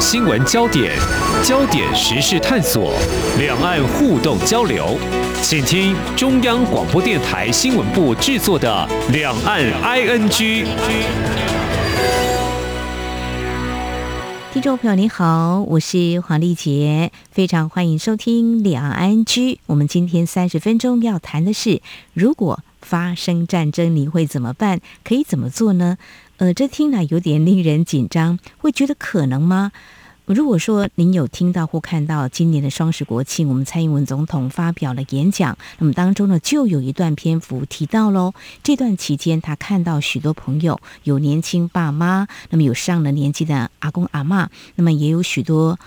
[0.00, 0.96] 新闻焦点，
[1.44, 2.94] 焦点时事探索，
[3.38, 4.96] 两岸互动交流，
[5.42, 10.30] 请听中央广播电台新闻部制作的《两岸 ING》。
[14.54, 19.24] 听众朋友您好，我是黄丽杰，非常欢迎收听《两岸 ING》。
[19.66, 21.82] 我们今天三十分钟要谈的是，
[22.14, 24.80] 如果发生战争，你会怎么办？
[25.04, 25.98] 可以怎么做呢？
[26.38, 29.72] 呃，这听来有点令人紧张，会觉得可能吗？
[30.32, 38.32] 如果说您有听到或看到今年的双十国庆，我们蔡英文总统发表了演讲，那么当中呢，就有一段篇幅提到喽。
[38.62, 45.78] 这段期间，他看到许多朋友有年轻爸妈，那么有上了年纪的阿公阿嬷，那么也有许多。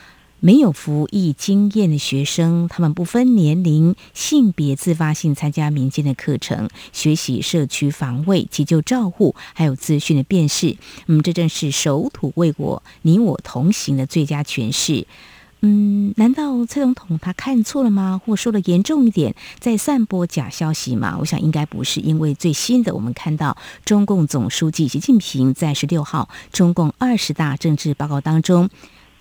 [0.45, 10.75] 没有服役经验的学生，他们不分年龄、性别，自发性参加民间的课程，学习社区防卫、急救照护，还有资讯的辨识。
[11.07, 15.07] 嗯，这正是守土卫国、你我同行的最佳诠释。
[15.61, 18.19] 嗯，难道蔡总统他看错了吗？
[18.25, 21.15] 或说的严重一点，在散播假消息吗？
[21.21, 28.69] 我想应该不是，因为最新的我们看到，中共总书记习近平在十六号中共二十大政治报告当中。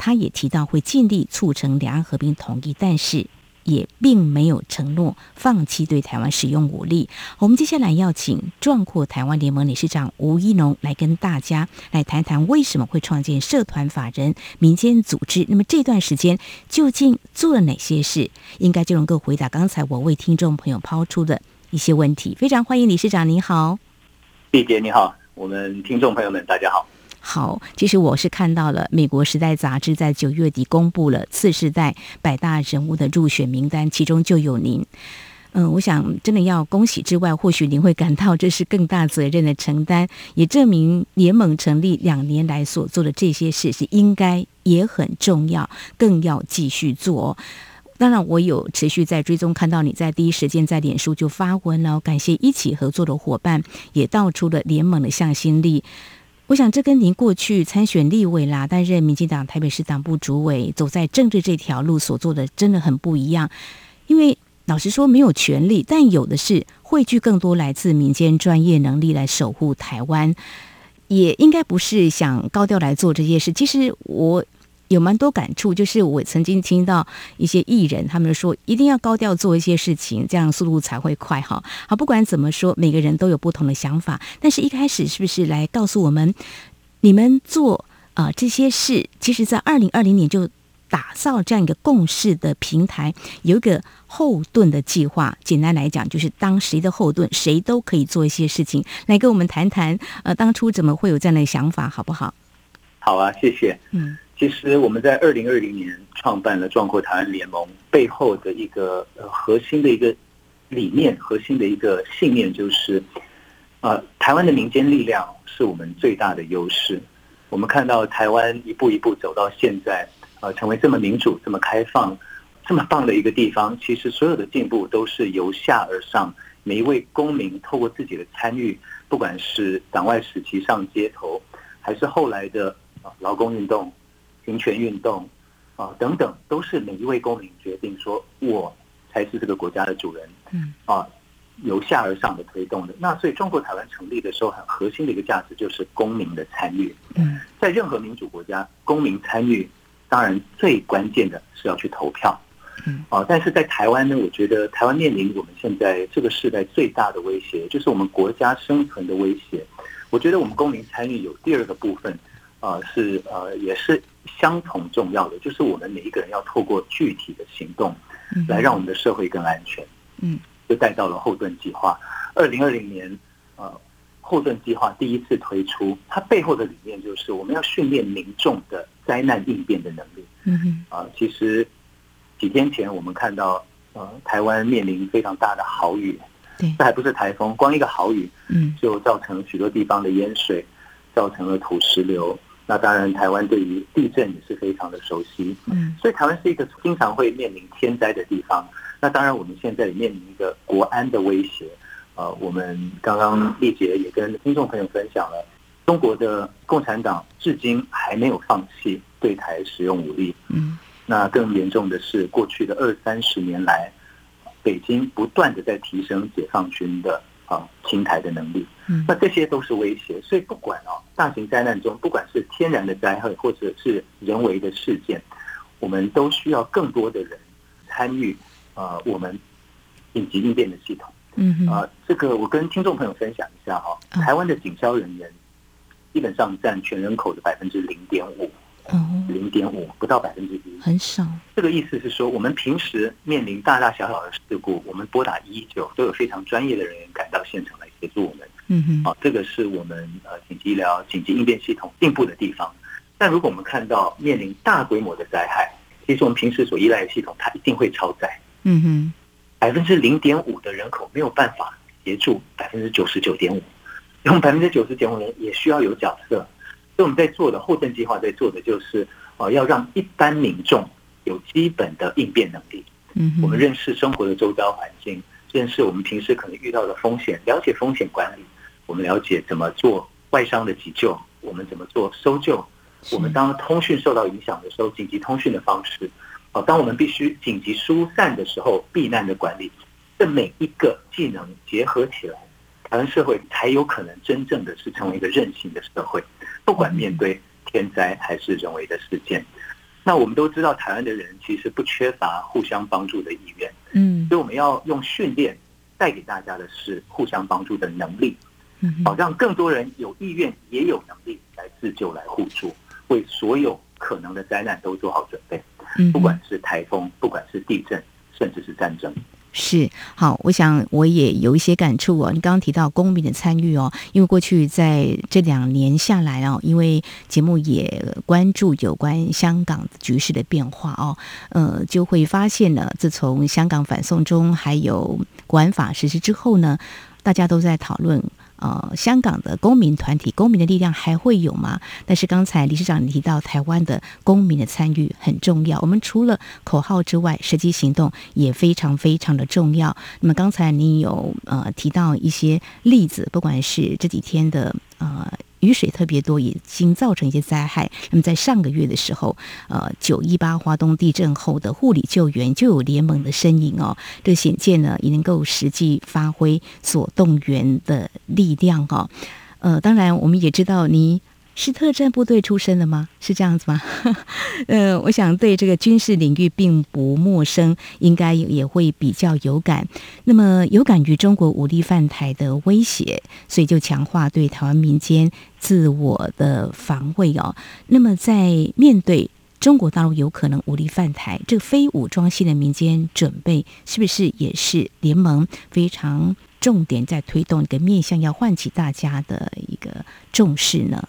[0.04, 3.24] 他也提到会尽力促成两岸和平统一，但是
[3.62, 7.08] 也并没有承诺放弃对台湾使用武力。
[7.38, 15.46] 我们接下来要请壮阔台湾联盟理事长吴一农来跟大家来谈谈为什么会创建社团法人民间组织。
[15.48, 16.36] 那么这段时间
[16.68, 18.28] 究竟做了哪些事？
[18.58, 22.34] 应该就能够回答刚才我为听众朋友抛出的一些问题。
[22.36, 23.78] 非常欢迎理事长，您好，
[24.50, 26.88] 丽姐你好，我们听众朋友们大家好。
[27.24, 34.84] 好，其实我是看到了美国《时代》杂志在九月底公布了次世代百大人物的入选名单，其中就有您。
[35.52, 47.36] 嗯，我想真的要恭喜之外，或许您会感到这是更大责任的承担，也证明联盟成立两年来所做的这些事是应该也很重要，更要继续做。
[47.98, 53.62] 当然，我有持续在追踪，看到你在第一时间在脸书就发文了，感谢一起合作的伙伴，
[53.92, 55.84] 也道出了联盟的向心力。
[56.48, 63.48] 我想，这跟您过去参选立委啦，担任民进党台北市党部主委，走在政治这条路所做的，真的很不一样。
[64.06, 64.36] 因为
[64.66, 70.34] 老实说，没有权力，但有的是汇聚更多来自民间专业能力来守护台湾，
[71.08, 73.52] 也应该不是想高调来做这些事。
[73.52, 74.44] 其实我。
[74.92, 81.62] 有蛮多感触，就是我曾经听到一些艺人，他们说一定要高调做一些事情，这样速度才会快哈。
[81.88, 86.34] 好，不管怎么说，每个人都有不同的想法，但是一开始是不是来告诉我们，
[87.00, 90.48] 你们做啊、呃、这些事，其实在二零二零年就
[90.88, 95.36] 打造这样一个共识的平台，有一个后盾的计划。
[95.42, 98.84] 简单来讲，就是当谁的后盾，谁都可以做一些事情。
[99.06, 102.34] 来跟我们谈谈，呃，当初怎么会有这样的想法，好不好？
[102.98, 103.78] 好啊，谢谢。
[103.92, 104.18] 嗯。
[104.42, 110.12] 其实我们在二零二零年创办了壮阔台湾联盟，背后的一个呃核心的一个
[110.68, 113.00] 理念，核心的一个信念就是，
[113.82, 117.00] 呃，台湾的民间力量是我们最大的优势。
[117.50, 120.04] 我们看到台湾一步一步走到现在，
[120.40, 122.18] 呃，成为这么民主、这么开放、
[122.66, 128.76] 这么棒的一个地方，其实所有的进步都是由下而上，每一位公民透过自己的参与，
[129.08, 131.40] 不管是党外时期上街头，
[131.80, 133.92] 还是后来的啊劳工运动。
[134.44, 135.28] 平权运动
[135.76, 138.74] 啊，等等，都是每一位公民决定说，我
[139.12, 140.28] 才是这个国家的主人。
[140.50, 141.06] 嗯啊，
[141.64, 142.94] 由下而上的推动的。
[142.98, 146.94] 那所以，中国台湾成立的时候，很核心的一个价值就是公民的参与。
[147.14, 149.68] 嗯，在任何民主国家，公民参与
[150.08, 152.38] 当然最关键的是要去投票。
[152.84, 159.64] 嗯啊，但是在台湾呢，我觉得台湾面临我们现在这个时代最大的威胁，就是我们国家生存的威胁。
[160.10, 162.18] 我觉得我们公民参与有第二个部分
[162.60, 164.02] 啊，是呃，也是。
[164.26, 167.94] 相同重要的就是我们每一个人要透过具体的行动，
[168.48, 169.84] 来让我们的社会更安全。
[170.20, 170.38] 嗯，
[170.68, 171.98] 就带到了后盾计划。
[172.34, 173.18] 二零二零年，
[173.56, 173.80] 呃，
[174.20, 180.24] 后盾计划第一次推出，它背后的理念就是我们要训练民众的灾难应变的能力。
[180.44, 181.66] 嗯哼，啊，其实
[182.38, 186.18] 几天前我们看到，呃，台湾面临非常大的豪雨，
[186.58, 190.64] 对，这还不是台风，光一个豪雨，嗯，就造成许多地方的淹水，
[191.14, 192.38] 造成了土石流。
[192.66, 198.66] 那当然，台湾对于地震也是非常的熟悉，嗯，所以台湾是一个经常会面临天灾的地方。
[199.00, 201.66] 那当然，我们现在也面临一个国安的威胁。
[202.14, 205.44] 呃，我们刚刚丽姐也跟听众朋友分享了，
[205.86, 210.34] 中国的共产党至今还没有放弃对台使用武力。
[210.48, 213.90] 嗯，那更严重的是，过去的二三十年来，
[214.62, 217.31] 北京不断的在提升解放军的啊
[217.92, 218.66] 平台的能力。
[218.88, 220.18] 嗯，那这些都是威胁。
[220.22, 225.20] 所以不管哦，大型灾难中，不管是天然的灾害或者是人为的事件，
[225.78, 227.38] 我们都需要更多的人
[227.86, 228.34] 参与。
[228.74, 229.38] 呃，我们
[230.14, 231.12] 紧急应变的系统。
[231.34, 233.94] 嗯啊、呃，这个我跟听众朋友分享一下哈、哦。
[234.22, 235.30] 台湾的警消人员
[236.14, 238.50] 基本上占全人口的百分之零点五。
[239.28, 241.26] 零点五不到百分之一，很少。
[241.54, 248.48] 这个意思是说，我们平时面临大大小小的事故，我们拨打一一九都有非常专业的人员赶到现场来协助我们。
[248.68, 252.70] 嗯哼，啊，这个是我们呃紧急医疗、紧急应变系统进步的地方。
[253.18, 255.72] 但如果我们看到面临大规模的灾害，
[256.06, 258.40] 其实我们平时所依赖的系统它一定会超载。
[258.64, 259.12] 嗯哼，
[259.58, 263.62] 百分之零点五的人口没有办法协助百分之九十九点五，
[264.24, 266.46] 用百分之九十九点五人也需要有角色。
[266.96, 269.06] 所以我们在做的后盾计划，在做的就是，
[269.36, 270.88] 呃，要让一般民众
[271.24, 272.84] 有基本的应变能力。
[273.14, 275.22] 嗯，我们认识生活的周遭环境，
[275.52, 278.42] 认识我们平时可能遇到的风险，了解风险管理。
[278.86, 282.64] 我们了解怎么做外伤的急救，我们怎么做搜救。
[283.10, 286.10] 我们当通讯受到影响的时候，紧急通讯的方式。
[286.52, 289.70] 哦，当我们必须紧急疏散的时候，避难的管理。
[290.18, 292.38] 这每一个技能结合起来，
[292.92, 296.22] 台湾社会才有可能真正的是成为一个韧性的社会。
[296.62, 299.42] 不管面对天灾还是人为的事件，
[300.04, 303.72] 那我们都知道，台湾的人其实不缺乏互相帮助的意愿。
[303.92, 305.56] 嗯，所以我们要用训练
[305.96, 308.36] 带给大家的是互相帮助的能力，
[309.06, 312.76] 好让更多人有意愿也有能力来自救、来互助，
[313.08, 315.58] 为所有可能的灾难都做好准备。
[316.12, 318.02] 不管是台风，不管是地震，
[318.38, 319.10] 甚至是战争。
[319.52, 322.32] 是好，我想我也有一些感触哦。
[322.32, 331.16] 你刚刚提到公民的参与哦，因为过去在这两年下来哦，因为节目也关注有关香港局势的变化哦，
[331.50, 336.78] 呃，就会发现呢，自从香港反送中还有国安法实施之后呢，
[337.22, 338.22] 大家都在讨论。
[338.62, 341.80] 呃，香港的公民团体、公民的力量还会有吗？
[342.06, 345.80] 但是刚才理事长提到，台湾的公民的参与很重要。
[345.80, 349.96] 我们除了口号之外，实际行动也非常非常的重要。
[350.20, 355.26] 那么刚才你有呃提到一些例子，不管是这几天的呃。
[355.62, 357.90] 雨水特别多，已经造成一些灾害。
[358.10, 359.36] 那么在上个月的时候，
[359.68, 363.96] 呃，九一八华东地震后的护理救援就有联盟的身影哦。
[364.22, 369.08] 这显见呢，也能够实际发挥所动员的力量哦。
[369.60, 371.22] 呃，当然我们也知道你。
[371.54, 373.08] 是特战部队出身的吗？
[373.20, 373.80] 是这样子吗？
[374.68, 379.86] 呃，我想对这个军事领域并不陌生，应该也会比较有感。
[380.24, 387.54] 那么有感于中国武力犯台的威胁，所以就强化对台湾民间自我的防卫哦。
[387.88, 401.06] 那么在面对中国大陆有可能武力犯台，这个非武装性的民间准备，是不是也是联盟非常重点在推动一个面向，要唤起大家的一个重视呢？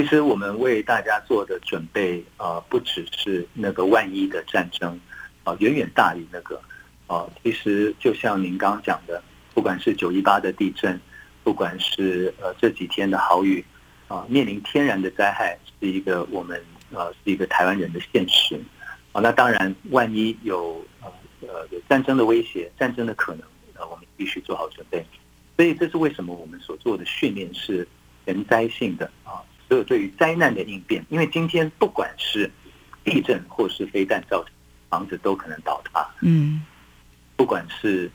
[0.00, 4.98] 其实我们为大家做的准备，呃，不只是那个万一的战争，
[5.44, 6.58] 啊，远远大于那个，
[7.06, 10.98] 啊，其实就像您刚刚讲的，不管是九一八的地震，
[11.44, 13.62] 不管是呃这几天的豪雨，
[14.08, 16.58] 啊，面临天然的灾害，是一个我们
[16.92, 18.58] 呃是一个台湾人的现实，
[19.12, 21.12] 啊，那当然万一有呃
[21.70, 23.42] 有战争的威胁，战争的可能，
[23.74, 25.04] 呃，我们必须做好准备。
[25.58, 27.86] 所以这是为什么我们所做的训练是
[28.24, 29.44] 全灾性的啊。
[29.70, 32.50] 所有对于灾难的应变，因为今天不管是
[33.04, 34.52] 地震或是飞弹造成
[34.88, 36.60] 房子都可能倒塌，嗯，
[37.36, 38.10] 不管是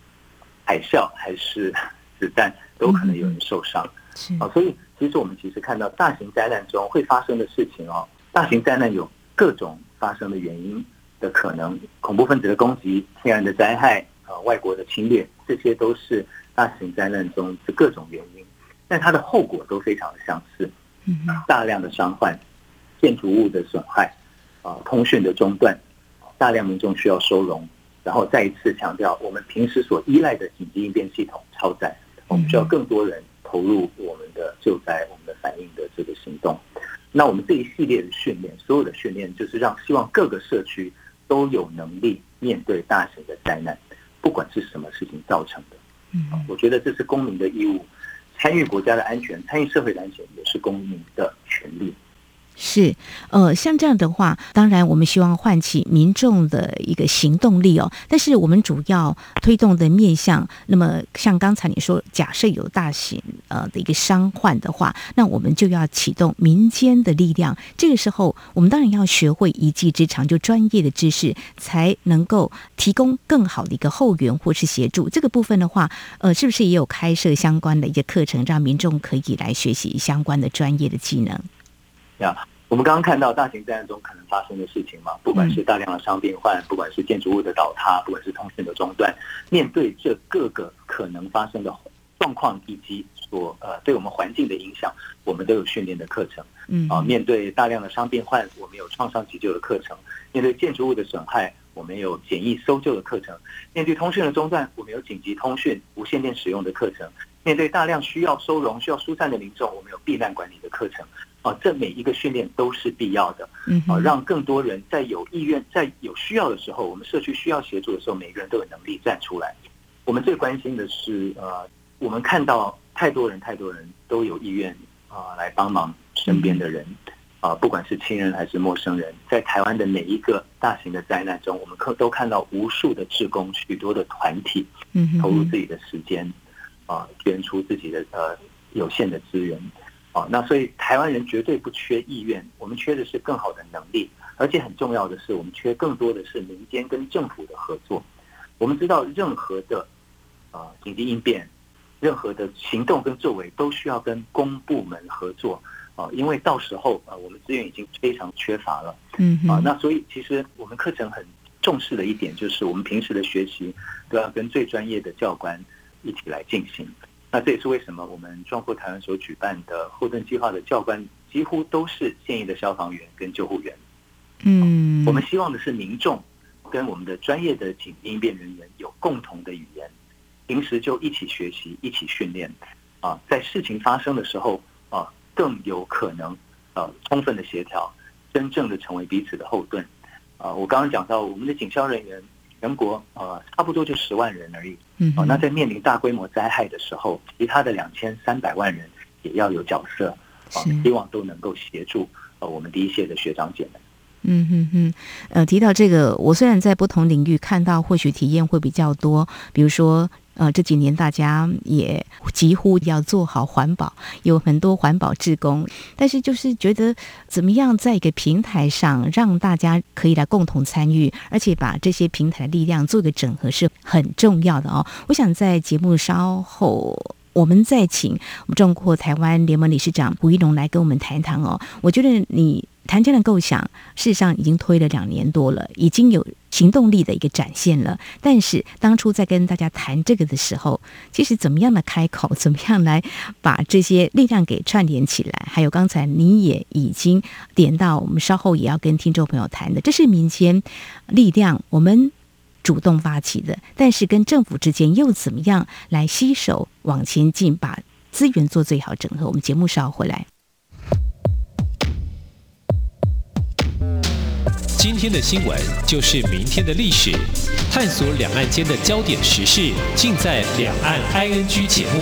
[0.66, 1.74] 海啸还是
[2.20, 4.34] 子弹，都可能有人受伤，是。
[4.38, 10.86] 啊，所以其实我们其实看到大型灾难中会发生的事情哦，大型灾难有各种发生的原因
[11.22, 18.46] 的可能，恐怖分子的攻击、天然的灾害啊、外国的侵略，这些都是大型灾难中的各种原因，
[18.90, 20.70] 但它的后果都非常的相似。
[21.48, 22.38] 大量的伤患、
[23.02, 24.14] 建筑物的损害、
[24.62, 25.78] 啊，通讯的中断、
[26.38, 27.68] 大量民众需要收容，
[28.04, 31.96] 然后再一次强调，我们平时所依赖的紧急应变系统超载，
[32.28, 36.60] 我们需要更多人投入我们的救灾、我们的反应的这个行动。
[37.12, 40.92] 那我们这一系列的训练，所有的训练就是让希望各个社区
[41.28, 43.78] 都有能力面对大型的灾难，
[44.20, 45.78] 不管是什么事情造成的。
[46.12, 47.86] 嗯，我觉得这是公民的义务。
[48.46, 51.92] 参与国家的安全，参与社会的安全，也是公民的权利。
[52.56, 52.96] 是，
[53.30, 57.92] 呃，像这样的话，当然我们希望唤起民众的一个行动力哦。
[58.08, 67.58] 但是我们主要推动的面向，那么像刚才你说，假设有大型呃的一个伤患的话，那我们就要启动民间的力量。
[67.78, 75.10] 这个时候，我们当然要学会一技之长，就专业的知识，才能够提供更好的一个后援或是协助。
[75.10, 81.38] 这个部分的话，呃，是不是也有开设相关的一些课程，让民众可以来学习相关的专业的技能？
[82.20, 89.14] 呀我们刚刚看到大型灾难中可能发生的事情嘛，不管是大量的伤病患，不管是建筑物的倒塌，不管是通讯的中断，
[89.52, 91.74] 面对这各个可能发生的
[92.20, 94.92] 状况以及所呃对我们环境的影响，
[95.24, 96.44] 我们都有训练的课程。
[96.68, 99.96] 嗯，啊，面对大量的伤病患，我们有创伤急救的课程；
[100.32, 103.36] 面对建筑物的损害，我们有简易搜救的课程；
[103.74, 107.08] 面对通讯的中断，我们有紧急通讯、无线电使用的课程；
[107.44, 111.06] 面对大量需要收容、需要疏散的民众，我们有避难管理的课程。
[111.46, 113.48] 啊，这每一个训练都是必要的。
[113.68, 119.54] 嗯，啊，让更多人在有意愿、在有需要的时候，我们社区需要协助的时候，每个人都有能力站出来。
[120.06, 124.76] 我们最关心的是，呃，我们看到太多人、太多人都有意愿
[125.08, 126.84] 啊来帮忙身边的人，
[127.42, 136.28] 啊，不管是亲人还是陌生人，在台湾的每一个大型的灾难中，我们可都看到无数的志工、许多的团体，嗯，投入自己的时间，
[136.88, 138.36] 啊，捐出自己的呃
[138.74, 139.60] 有限的资源。
[140.16, 148.02] 啊，那所以台湾人绝对不缺意愿，我们缺的是更好的能力，而且很重要的是，我们缺更多的是民间跟政府的合作。
[148.58, 149.86] 我们知道，任何的
[150.52, 151.46] 啊紧急应变，
[152.00, 155.62] 任何的行动跟作为，都需要跟公部门合作
[155.98, 158.96] 啊，因为到时候啊，我们资源已经非常缺乏了。
[159.18, 161.28] 嗯啊，那所以其实我们课程很
[161.62, 163.76] 重视的一点，就是我们平时的学习
[164.08, 165.62] 都要跟最专业的教官
[166.04, 166.88] 一起来进行。
[167.36, 173.76] 那这也是为什么我们壮阔台湾所举办的后盾计划的教官几乎都是现役的消防员跟救护员。
[174.46, 176.24] 嗯，我们希望的是民众
[176.72, 179.86] 跟我们的专业的紧急应变人员有共同的语言，
[180.48, 182.50] 平时就一起学习、一起训练
[183.02, 186.38] 啊，在事情发生的时候啊，更有可能
[186.74, 187.94] 呃充分的协调，
[188.34, 189.86] 真正的成为彼此的后盾
[190.38, 190.54] 啊。
[190.54, 192.24] 我刚刚讲到我们的警消人员。
[192.62, 194.78] 全国呃，差不多就十万人而已。
[194.98, 198.90] 嗯，哦，那在面临大规模灾害的时候，其他的两千三百万人
[199.24, 200.10] 也要有角色
[200.54, 202.08] 啊，希望都能够协助
[202.40, 203.82] 呃我们第一线的学长姐们。
[204.28, 204.94] 嗯哼哼，
[205.30, 210.10] 呃，提到这个，我虽然在不同领域看到，或许体验会比较多，比如说。
[210.36, 213.92] 呃，这几年大家也几乎要做好环保，
[214.24, 216.94] 有很多环保志工，但是就是觉得
[217.28, 224.86] 怎么样在一个平台上让大家可以来共同参与，而且把这些平台的力量做一个整合是很重要的哦。
[225.08, 231.60] 我想在节目稍后，我们再请我们中国台湾联盟理事长胡一农来跟我们谈谈哦。
[231.82, 232.68] 我觉得你。
[232.88, 233.60] 谈这样的构想，
[233.96, 236.24] 事实上已经推了两年多了，已经有
[236.56, 238.00] 行动力的一个展现了。
[238.22, 240.80] 但是当初在跟大家谈这个的时候，
[241.12, 243.04] 其实怎么样的开口， 怎么样来
[243.42, 245.32] 把这些力量给串联起来？
[245.52, 247.22] 还有刚才你也已经
[247.54, 250.64] 点到，我们稍后也要跟听众朋友谈的，这是民间
[251.08, 252.12] 力量，我们
[252.64, 257.80] 主动发起的，但是跟政府之间又怎么样来携手往前进，把
[258.12, 259.28] 资源做最好整合？
[259.28, 260.26] 我们节目稍后回来。
[264.88, 267.10] 今天的新闻就是明天的历史，
[267.72, 272.02] 探索两岸间的焦点时事，尽在《两岸 ING》节目。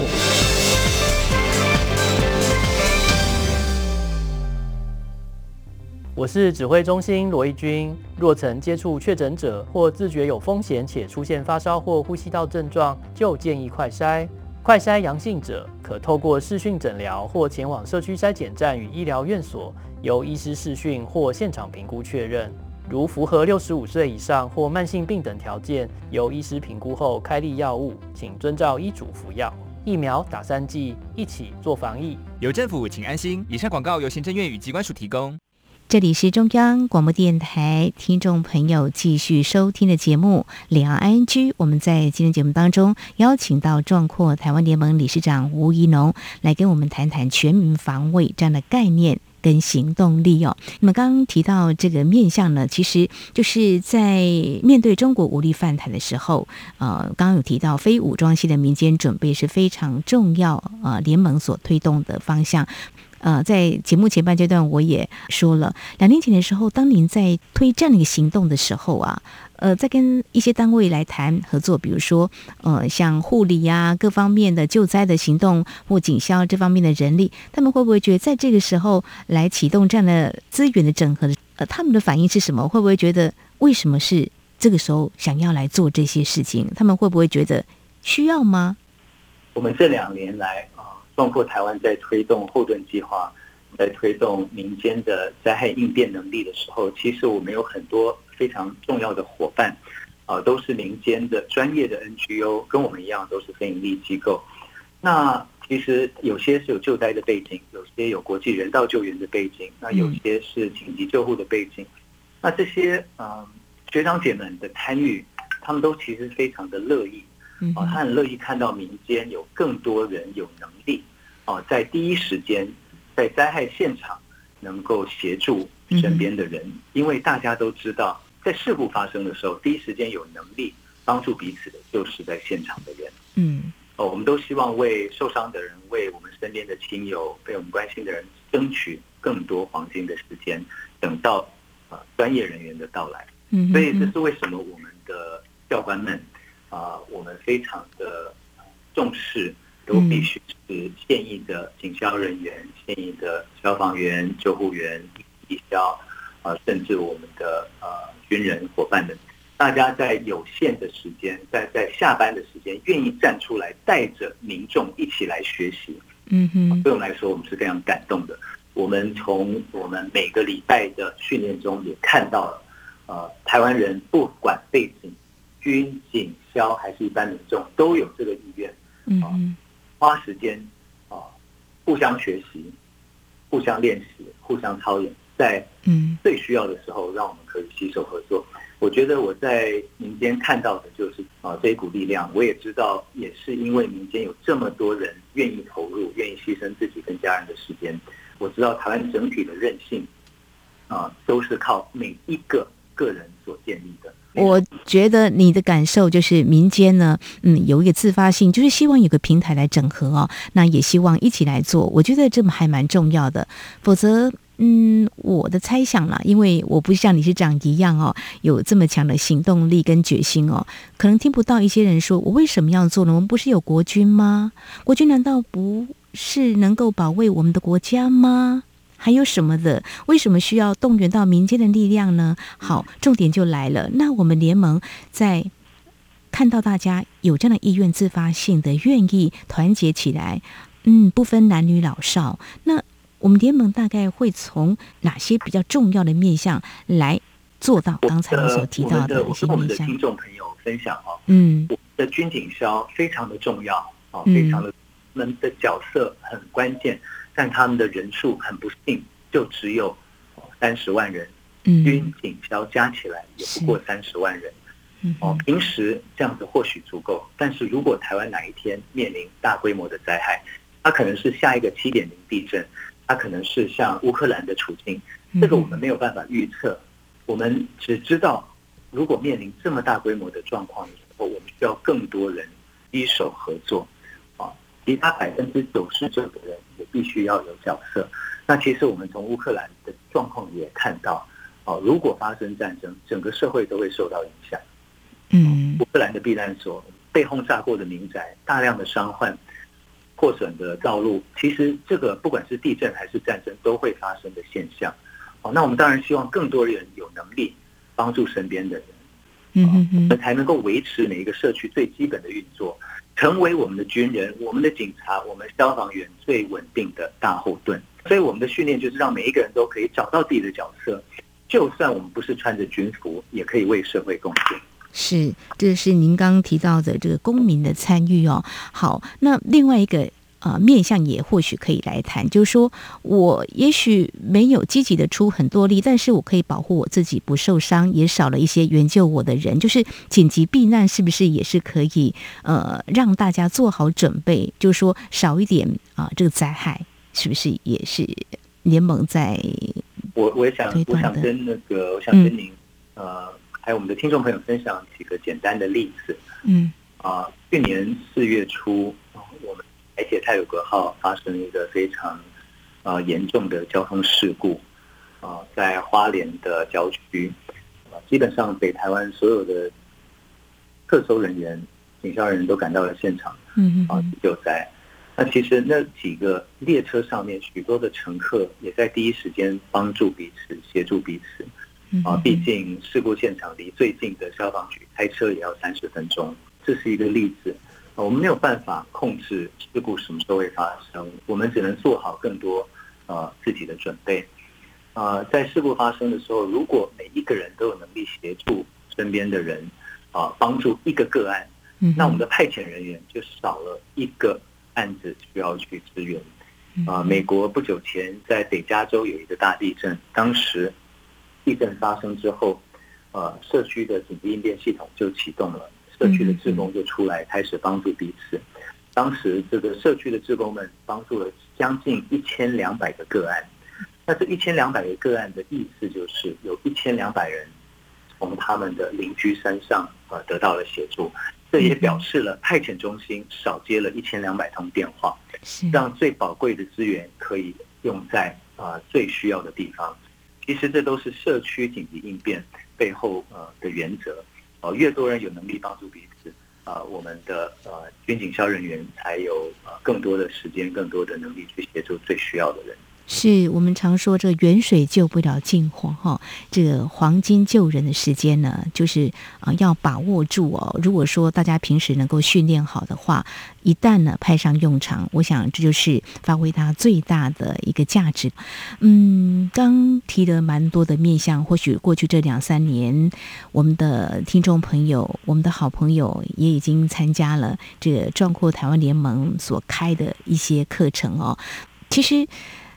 [6.13, 7.95] 我是指挥中心罗一军。
[8.17, 14.27] 若曾接触确诊者或自觉有风险且出现发烧或呼吸道症状，就建议快筛。
[14.61, 22.53] 快筛阳性者可透过视讯诊疗或前往社区筛检站与医疗院所，由医师视讯或现场评估确认。
[22.89, 29.53] 如符合六十五岁以上或慢性病等条件，由医师评估后开立药物，请遵照医嘱服药。
[29.85, 32.17] 疫苗打三剂，一起做防疫。
[32.39, 33.45] 有政府，请安心。
[33.49, 35.37] 以上广告由行政院与机关署提供。
[35.89, 41.25] 这里是中央广播电台听众朋友继续收听的节目《两岸 ING》。
[41.57, 49.19] 我们在今天节目当中邀请到壮阔台湾联盟理事长吴怡农来跟我们谈谈全民防卫这样的概念。
[49.43, 54.23] 跟行动力哦，那么刚刚提到这个面向呢，其实就是在
[54.63, 56.47] 面对中国武力犯台的时候，
[56.79, 62.67] 呃，刚刚有提到非武装系的民间准备是非常重要，呃，联盟所推动的方向。
[63.19, 69.21] 呃，在节目前半阶段我也说了，两年前的时候，当您在推这样的一个行动的时候啊，
[69.63, 72.29] 呃，在跟一些单位来谈合作，比如说
[72.63, 82.67] 呃，像护理呀、各方面的救灾的行动或警消这方面的人力，他们会不会觉得在这个时候来启动这样的资源的整合，呃，他们的反应是什么？
[82.67, 84.29] 会不会觉得为什么是
[84.59, 86.69] 这个时候想要来做这些事情？
[86.75, 87.63] 他们会不会觉得
[88.01, 88.75] 需要吗？
[89.53, 93.31] 我们这两年来啊，包括台湾在推动后盾计划，
[93.77, 99.75] 在推动民间的灾害应变能力的时候，其实我们有很多非常重要的伙伴，
[100.25, 104.43] 啊，都是民间的专业的 NGO，跟我们一样都是非营利机构。
[105.01, 111.85] 那其实有些是有救灾的背景，有些有国际人道救援的背景，那有些是紧急救护的背景。
[112.41, 113.47] 那这些嗯
[113.91, 115.23] 学长姐们的参与，
[115.61, 117.23] 他们都其实非常的乐意。
[117.75, 121.01] 啊，他很乐意看到民间有更多人有能力，
[121.45, 122.67] 啊，在第一时间
[123.15, 124.19] 在灾害现场
[124.59, 125.69] 能够协助
[125.99, 130.73] 身边的人，因为大家都知道，在事故发生的时候，第一时间有能力
[131.05, 133.11] 帮助彼此的就是在现场的人。
[133.35, 140.63] 嗯，哦，我们都希望为受伤的人、为我们身边的亲友、被我们关心的人争取更多黄金的时间，
[140.99, 141.47] 等到
[141.89, 143.25] 啊专业人员的到来。
[143.49, 146.21] 嗯，所以这是为什么我们的教官们。
[146.69, 148.33] 啊，我们非常的
[148.95, 149.53] 重视，
[149.85, 154.99] 都必须是现役的警消人员、现役的消防员、救护员、
[155.53, 155.99] 义消
[156.41, 157.87] 呃，甚至我们的呃
[158.27, 159.17] 军人伙伴们，
[159.55, 165.97] 大家在有限的时间，在在下班的时间，愿意站出来，带着民众一起来学习。
[166.27, 168.37] 嗯哼，对我们来说，我们是非常感动的。
[168.73, 172.61] 我们从我们每个礼拜的训练中也看到了，
[173.05, 175.13] 呃，台湾人不管背景。
[175.61, 178.69] 军警消还是一般民众都有这个意愿，
[179.23, 179.31] 啊，
[179.97, 180.59] 花时间
[181.07, 181.15] 啊，
[181.85, 182.69] 互相学习，
[183.49, 188.45] 互相练习，互相操演，在嗯最需要的时候，让我们可以携手合作。
[188.79, 192.29] 我觉得我在民间看到的就是啊这一股力量。
[192.33, 197.97] 我也知道，也是因为民间有这么多人愿意投入，愿意牺牲自己跟家人的时间。
[198.39, 200.05] 我知道台湾整体的韧性
[200.89, 204.13] 啊，都是靠每一个个人所建立的。
[204.35, 211.85] 我觉得你的感受就是民间呢，嗯，有一个自发性，就是希望有个平台来整合哦，那也希望一起来做。
[211.85, 213.47] 我觉得这么还蛮重要的，
[213.83, 214.33] 否则，
[214.65, 220.65] 嗯，我的猜想啦，因为我不像理事长一样哦，有这么强的行动力跟决心哦，
[220.95, 223.13] 可能听不到一些人说，我为什么要做呢？
[223.13, 224.53] 我们不是有国军吗？
[224.85, 228.63] 国军难道不是能够保卫我们的国家吗？
[228.95, 229.83] 还有什么的？
[230.05, 232.37] 为什么需要动员到民间的力量呢？
[232.57, 233.89] 好，重点就来了。
[233.95, 234.79] 那我们联盟
[235.11, 235.43] 在
[236.31, 240.41] 看到大家有这样的意愿、自发性的愿意团结起来，
[240.85, 242.39] 嗯，不分男女老少。
[242.63, 242.81] 那
[243.23, 247.17] 我们联盟大概会从哪些比较重要的面向来
[247.57, 249.47] 做到刚才你所提到的一些面向？
[249.47, 253.77] 我们的听众朋友分享哦，嗯，我们的军警消非常的重要
[254.11, 254.73] 啊，非常的，
[255.13, 256.99] 们的角色很关键。
[257.33, 259.95] 但他们的人数很不幸，就只有
[260.59, 261.25] 三十万人，
[261.63, 264.53] 军警消加起来也不过三十万人。
[265.21, 270.43] 哦，平时这样子或许足够，但是如果台湾哪一天面临大规模的灾害，
[270.83, 272.65] 它可能是下一个七点零地震，
[273.13, 274.99] 它可能是像乌克兰的处境，
[275.39, 276.75] 这个我们没有办法预测。
[277.27, 278.43] 我们只知道，
[278.89, 282.47] 如果面临这么大规模的状况的时候，我们需要更多人
[282.89, 283.87] 一手合作。
[284.37, 284.51] 啊
[284.83, 288.09] 其他百分之九十九的人也必须要有角色。
[288.47, 291.25] 那其实我们从乌克兰的状况也看到，
[291.65, 294.59] 哦，如果发生战争，整个社会都会受到影响。
[295.29, 299.37] 嗯，乌克兰的避难所被轰炸过的民宅，大量的伤患，
[300.23, 304.89] 破损的道路，其实这个不管是地震还是战争都会发生的现象。
[305.41, 307.53] 哦，那我们当然希望更多人有能力
[307.93, 308.85] 帮助身边的人，
[309.51, 312.79] 嗯嗯，才能够维持每一个社区最基本的运作。
[313.17, 317.81] 成为我们的军人、我们的警察、我们消防员最稳定的大后盾。
[318.07, 321.03] 所以我们的训练就是让每一个人都可以找到自己的角色，
[321.49, 324.57] 就算我们不是穿着军服，也可以为社会贡献。
[324.93, 328.41] 是，这是您刚刚提到的这个公民的参与哦。
[328.71, 330.09] 好，那另外一个。
[330.43, 332.69] 啊、呃，面向也或许可以来谈，就是说
[333.01, 339.57] 我也许没有积极的出很多力，但是我可以保护我自己不受伤，也少了一些援救我的人。
[339.57, 344.53] 就是紧急避难，是不是也是可以呃让大家做好准备？
[344.59, 348.05] 就是说少一点啊、呃，这个灾害是不是也是
[348.63, 349.41] 联盟在？
[350.13, 352.51] 我我也想，我想跟那个，我想跟您、
[352.95, 353.33] 嗯、呃，
[353.65, 356.17] 还有我们的听众朋友分享几个简单的例子。
[356.43, 358.93] 嗯啊、呃，去年四月初。
[359.41, 362.19] 我们台铁太鲁阁号发生一个非常
[362.83, 364.59] 呃严重的交通事故
[365.21, 367.31] 啊、呃，在花莲的郊区，
[367.89, 369.71] 啊、呃，基本上北台湾所有的
[370.87, 371.61] 特搜人员、
[372.01, 374.69] 警消人员都赶到了现场，嗯嗯，啊，救灾。
[375.15, 381.45] 那其实那几个列车上面许多的乘客也在第一时间帮助彼此、协助彼此。
[382.03, 387.55] 啊，毕竟事故现场离最近的消防局开车也要三十分钟，这是一个例子。
[387.93, 392.67] 我们没有办法控制事故什么时候会发生，我们只能做好更多
[393.05, 394.27] 呃自己的准备。
[394.93, 399.63] 啊，在事故发生的时候，如果每一个人都有能力协助身边的人
[400.11, 401.47] 啊，帮助一个个案，
[401.95, 404.41] 那我们的派遣人员就少了一个
[404.73, 406.19] 案子需要去支援。
[406.87, 410.73] 啊，美国不久前在北加州有一个大地震，当时。
[411.45, 412.61] 地震发生之后，
[413.11, 418.39] 呃，社区的紧急应变系统就启动了，社区的志工就出来开始帮助彼此。
[418.93, 423.43] 当时这个社区的志工们帮助了将近一千两百个个案。
[424.05, 427.47] 那这一千两百个个案的意思就是，有一千两百人
[428.19, 431.11] 从他们的邻居山上呃得到了协助。
[431.51, 435.15] 这也表示了派遣中心少接了一千两百通电话，
[435.71, 439.95] 让最宝贵的资源可以用在呃最需要的地方。
[440.45, 442.43] 其实这都是社区紧急应变
[442.77, 444.23] 背后呃的原则，
[444.61, 446.29] 呃，越多人有能力帮助彼此，
[446.63, 452.75] 啊、呃，我们的呃军警消人员才有呃更多的时间、更多的能力去协助最需要的人。
[453.15, 460.79] 是我们常说这远水救不了近火哈，这个黄金救人的时间呢，就是啊要把握住哦。
[460.81, 463.23] 如果说大家平时能够训练好的话，
[463.61, 468.31] 一旦呢派上用场，我想这就是发挥它最大的一个价值。
[468.79, 473.11] 嗯，刚提的蛮多的面向，或许过去这两三年，
[473.51, 481.37] 我们的听众朋友、我们的好朋友也已经参加了这个壮阔台湾联盟所开的一些课程哦。
[481.91, 482.27] 其实。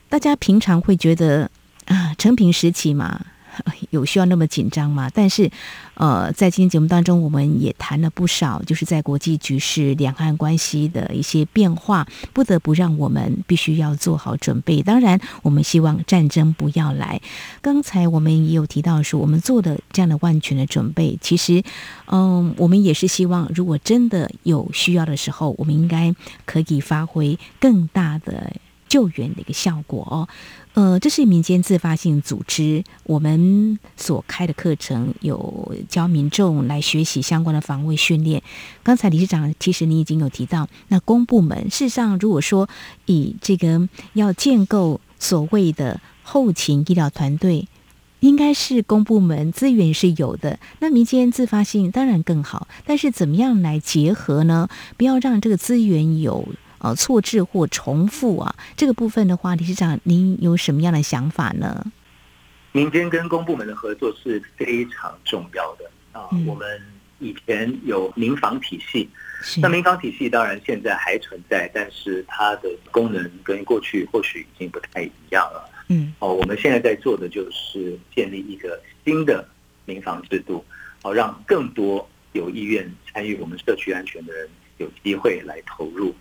[0.08, 1.50] 大家平常会觉得
[1.86, 3.26] 啊，成平时期嘛，
[3.90, 5.10] 有需要那么紧张吗？
[5.12, 5.50] 但是，
[5.94, 14.82] 呃，在今天节目当中，我们也谈了不少，就是在国际局势、两岸关系的一些变化，不得不让我们必须要做好准备。
[14.82, 17.20] 当然，我们希望战争不要来。
[17.60, 21.62] 刚才我们也有提到说，我们做的这样的万全的准备，其实，
[22.06, 26.14] 嗯，我们也是希望，如果真的有需要的时候，我们应该
[26.44, 28.52] 可以发挥更大的。
[28.88, 30.28] 救援的一个效果哦，
[30.74, 38.42] 呃，这是民间自发性组织，我们所开的课程有教民众来学习相关的防卫训练。
[38.82, 42.68] 刚才理事长其实你已经有提到，那公部门事实上如果说
[43.06, 47.66] 以这个要建构所谓的后勤医疗团队，
[48.20, 54.68] 应该是公部门资源是有的，那民间自发性当然更好，但是怎么样来结合呢？
[54.96, 56.46] 不要让这个资源有。
[56.78, 61.84] 呃，错置或重复啊，这个部分的话，理事长您有什么样的想法呢？
[62.72, 66.28] 民间跟公部门的合作是非常重要的啊。
[66.32, 66.66] 嗯、我们
[67.18, 69.08] 以前有民防体系，
[69.62, 75.70] 那民防体系当然现在还存在，但是它的功能跟过去或许已经不太一样了。
[75.88, 79.48] 嗯，哦，我们现在在做的就是建立一个新的
[79.86, 80.62] 民防制度，
[81.02, 86.14] 好让更多有意愿参与我们社区安全的人有机会来投入。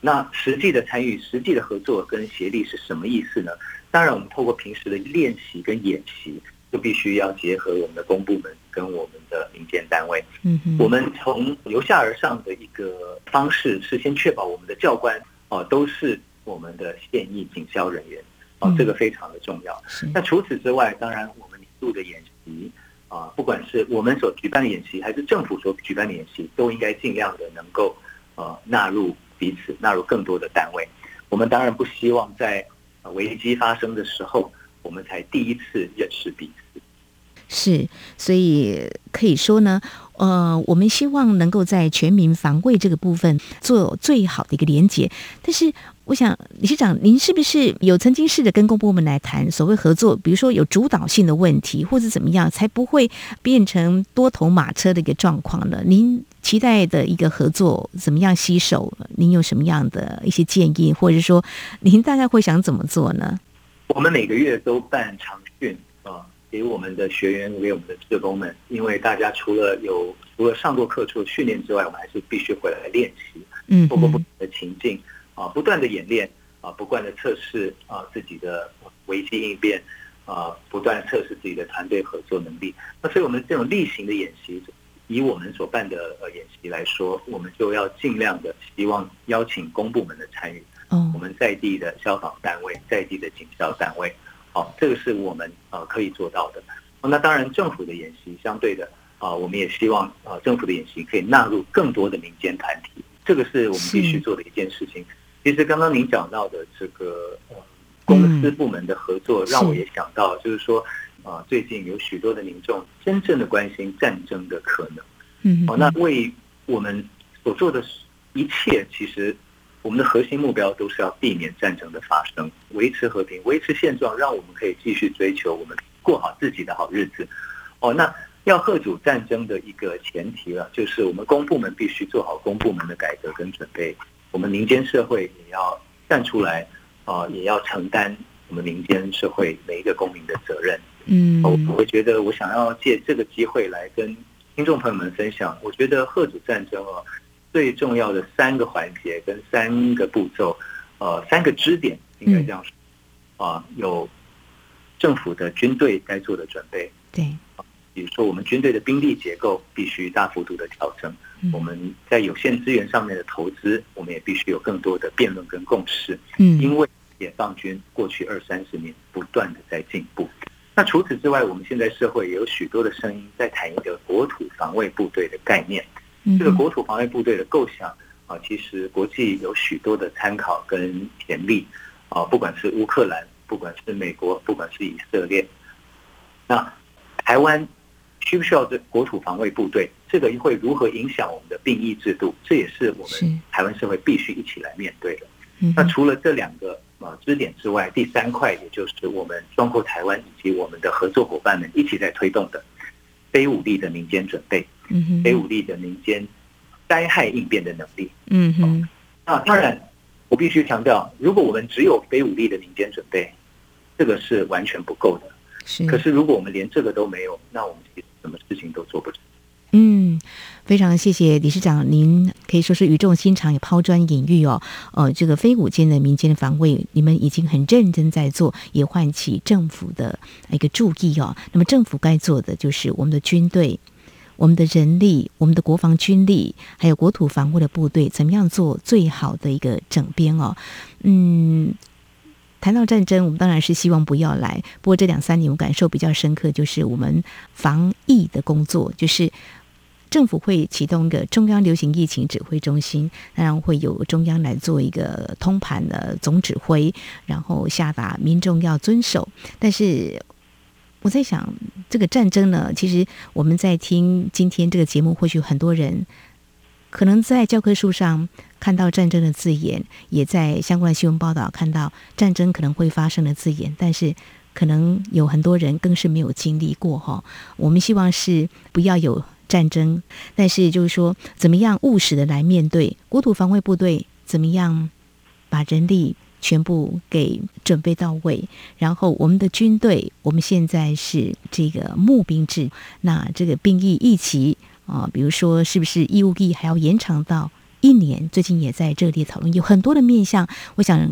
[0.00, 3.52] 那实际的参与、实际的合作跟协力是什么意思呢？
[3.90, 6.40] 当然，我们透过平时的练习跟演习，
[6.72, 10.24] 就必须要结合我们的公部门跟我们的民间单位。
[10.42, 18.22] 嗯哼，我们从由下而上的一个方式，是先确保我们的教官哦都是我们的现役警校人员
[18.60, 19.82] 哦，这个非常的重要。
[20.14, 22.72] 那除此之外，当然我们年度的演习
[23.08, 27.94] 啊，不管是我们所举办的演习，还是政府所举办的演习，都应该尽量的能够
[28.36, 29.14] 呃纳入。
[29.42, 30.88] 彼此纳入更多的单位，
[31.28, 32.64] 我们当然不希望在
[33.14, 34.52] 危机发生的时候，
[34.82, 36.80] 我们才第一次认识彼此。
[37.48, 39.80] 是，所以可以说呢，
[40.14, 45.10] 呃，我们希望能够在全民防卫这个部分做最好的一个连结，
[45.42, 45.72] 但是。
[46.04, 50.16] 我想，理事长，您是不是有曾经试着跟公部门来谈所谓合作？
[50.16, 53.08] 比如说有主导性的问题，或者怎么样，才不会
[53.40, 55.80] 变成多头马车的一个状况呢？
[55.86, 58.92] 您期待的一个合作怎么样吸手？
[59.16, 61.42] 您有什么样的一些建议，或者说
[61.80, 63.38] 您大概会想怎么做呢？
[63.86, 75.00] 我们每个月都办长训啊，给我们的学员，给我们的职工们，因为大家除了有除了上过课、做训练之外，我们还是必须回来练习，嗯，透过不同的情境。
[75.34, 76.28] 啊，不断的演练
[76.60, 78.70] 啊，不断的测试啊，自己的
[79.06, 79.82] 危机应变
[80.24, 82.74] 啊，不断测试自己的团队合作能力。
[83.00, 84.62] 那所以我们这种例行的演习，
[85.08, 90.62] 以我们所办的呃演习来说，我们就要尽量的希望邀请公部门的参与。
[91.14, 94.14] 我们在地的消防单位、在地的警校单位，
[94.52, 96.62] 好，这个是我们呃可以做到的。
[97.00, 98.86] 那当然，政府的演习相对的
[99.18, 105.02] 啊，我们也希望啊，政府的演习可以纳入更多的民间团体，这个是我们必须做的一件事情。
[105.44, 107.56] 其实刚刚您讲到的这个呃
[108.04, 110.84] 公司部门的合作，让我也想到，就是说
[111.22, 115.04] 啊，最近有许多的民众真正的关心战争的可能。
[115.42, 116.32] 嗯，好，那为
[116.66, 117.04] 我们
[117.42, 117.84] 所做的
[118.34, 119.34] 一切，其实
[119.82, 127.26] 我们的核心目标都是要避免战争的发生，维持和平，维持现状，让我们可以继续追求我们过好自己的好日子。
[127.80, 133.96] 哦，那要吓阻战争的一个前提了，就是我们公部门必须做好公部门的改革跟准备，
[134.32, 136.66] 我们民间社会也要站出来，
[137.04, 138.16] 啊，也要承担
[138.48, 140.76] 我们民间社会每一个公民的责任。
[141.04, 144.16] 嗯，我我会觉得，我想要借这个机会来跟。
[144.54, 147.02] 听众朋友们分享，我觉得吓阻战争哦，
[147.54, 150.54] 最重要的三个环节跟三个步骤，
[150.98, 154.06] 呃，三个支点应该这样说，啊，有
[154.98, 157.34] 政府的军队该做的准备，对，
[157.94, 161.10] 比如说我们军队的兵力结构必须大幅度的调整，
[161.52, 170.28] 我们在有限资源上面的投资，我们也必须有更多的辩论跟共识，嗯，因为解放军过去二三十年不断的在进步。
[170.74, 175.84] 那除此之外，我们现在社会也有许多的声音在谈一个国土防卫部队的概念。
[176.38, 177.88] 这个国土防卫部队的构想
[178.26, 181.66] 啊，其实国际有许多的参考跟潜力
[182.08, 185.44] 啊，不管是乌克兰，不管是美国，不管是以色列。
[186.46, 186.72] 那
[187.18, 187.66] 台湾
[188.20, 189.90] 需不需要这国土防卫部队？
[190.12, 192.34] 这个会如何影响我们的兵役制度？
[192.44, 195.26] 这也是我们台湾社会必须一起来面对的。
[195.74, 196.78] 那除了这两个。
[197.02, 202.62] 啊，支点之外，第三块也就是我们壮阔台湾以及我们的合作伙伴们一起在推动的
[203.32, 204.64] 非武力的民间准备，
[205.24, 206.24] 非武力的民间
[206.88, 208.88] 灾害应变的能力，嗯哼。
[209.26, 209.76] 那当然，
[210.28, 213.28] 我必须强调，如果我们只有非武力的民间准备，
[213.98, 215.26] 这个是完全不够的。
[215.66, 215.84] 是。
[215.86, 219.20] 可是如果我们连这个都没有，那我们其实什么事情都做不成。
[219.74, 220.20] 嗯，
[220.66, 224.60] 非常谢谢理事长，您可以说是语重心长，也抛砖引玉哦。
[224.92, 230.18] 呃，这个非武间的民间防卫，你们已经很认真在做，也唤起政府的
[230.50, 231.34] 一个注意哦。
[231.52, 233.80] 那么政府该做的就是我们的军队、
[234.36, 240.54] 我们的人力、我们的国防军力，还有国土防卫的部队，怎么样做最好的一个整编哦？
[241.00, 241.72] 嗯，
[242.60, 244.62] 谈到战争，我们当然是希望不要来。
[244.82, 249.32] 不过这两三年我感受比较深刻，就是我们防疫的工作，就是。
[250.12, 256.92] 政府会启动一个中央流行疫情指挥中心，当然会有中央来做一个通盘的总指挥，
[257.24, 259.26] 然后下达民众要遵守。
[259.58, 260.22] 但是
[261.00, 261.50] 我在想，
[261.88, 266.06] 这个战争呢，其实我们在听今天这个节目，或许很多人
[266.90, 268.28] 可能在教科书上
[268.60, 274.14] 看到战争的字眼，也在相关的新闻报道看到战争可能会发生的字眼，但是
[274.52, 277.24] 可能有很多人更是没有经历过哈。
[277.56, 279.24] 我们希望是不要有。
[279.52, 280.02] 战争，
[280.34, 284.06] 但是就是说，怎么样务实的来面对国土防卫部队？
[284.24, 284.88] 怎么样
[285.50, 288.48] 把人力全部给准备到位？
[288.78, 292.70] 然后我们的军队，我们现在是这个募兵制，
[293.02, 297.50] 那这个兵役一期啊，比如说是不是义务役还要延长到
[297.82, 298.26] 一年？
[298.30, 300.48] 最近也在热烈讨论，有很多的面向。
[300.76, 301.06] 我想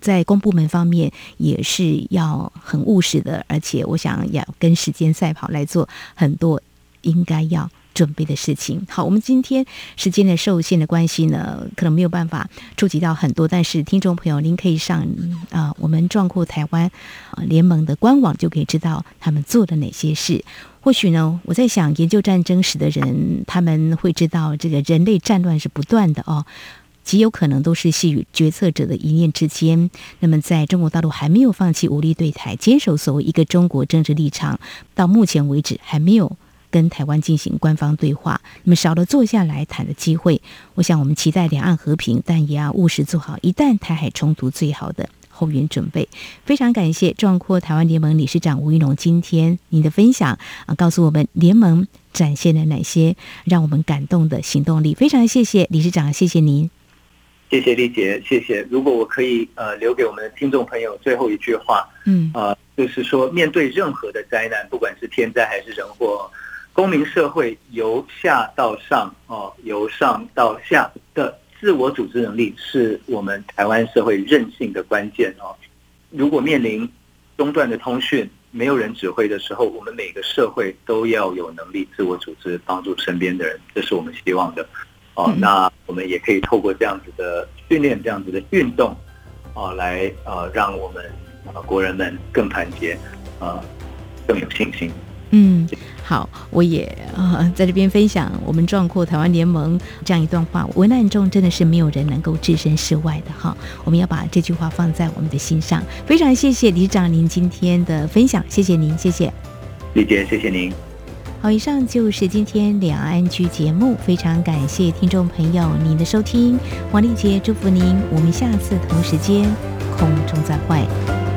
[0.00, 6.60] 在公部门方面也是要很务实的，而且我想要跟时间赛跑来做很多。
[7.02, 8.86] 应该要准备的事情。
[8.88, 9.64] 好，我们今天
[9.96, 13.46] 时间的受限的关系呢，可能没有办法触及到很多。
[13.48, 15.06] 但是听众朋友，您可以上
[15.50, 16.90] 啊、我们壮阔台湾
[17.46, 20.44] 联盟的官网，就可以知道他们做了哪些事。
[20.80, 26.46] 或许呢，我在想，研究战争史的人，他们会知道，这个人类战乱是不断的哦，
[27.04, 29.90] 极有可能都是系于决策者的一念之间。
[30.20, 34.58] 那么，在中国大陆还没有放弃武力对台，坚守所谓一个中国政治立场，
[34.94, 36.34] 到目前为止还没有。
[36.70, 40.40] 跟台湾进行官方对话，那么少了坐下来谈的机会。
[40.74, 46.08] 我想我们期待两岸和平，但也要务实做好一旦台海冲突最好的后援准备。
[46.44, 54.94] 非常感谢壮阔台湾联盟理事长吴玉龙今天您的分享啊，告诉我们联盟展现了哪些让我们感动的行动力。
[54.94, 56.70] 非常谢谢理事长，谢谢您，
[57.50, 58.66] 谢谢丽姐，谢谢。
[58.70, 66.30] 如果我可以呃留给我们的听众朋友最后一句话，嗯啊、呃，就是说面对任何的灾难，不管是天灾还是人祸。
[66.72, 75.54] 公民社会由下到上，哦，由上到下的自我组织能力，是我们台湾社会韧性的关键哦。
[76.10, 76.88] 如果面临
[77.36, 84.66] 中断的通讯，没有人指挥的时候，我们每个社会都要有能力自我组织，帮助身边的人，这是我们希望的。
[85.14, 88.96] 哦，那我们也可以透过这样子的训练，这样子的运动，
[89.54, 91.04] 哦，来呃，让我们
[91.52, 92.96] 啊国人们更团结，
[93.38, 93.62] 啊，
[94.26, 94.90] 更有信心。
[95.30, 95.68] 嗯，
[96.02, 103.56] 好，我也呃在这边分享我们壮阔台湾联盟这样一段话：危难中真的是没有人能够置身事外的哈。
[103.84, 105.82] 我们要把这句话放在我们的心上。
[106.04, 109.32] 非常谢谢李长您今天的分享，谢谢您，谢谢。
[109.94, 110.72] 李姐，谢谢您。
[111.40, 116.58] 好，以上就是今天两岸居节目，非常感谢听众朋友您的收听，
[116.92, 119.48] 王丽杰祝福您，我们下次同时间
[119.96, 121.29] 空中再会。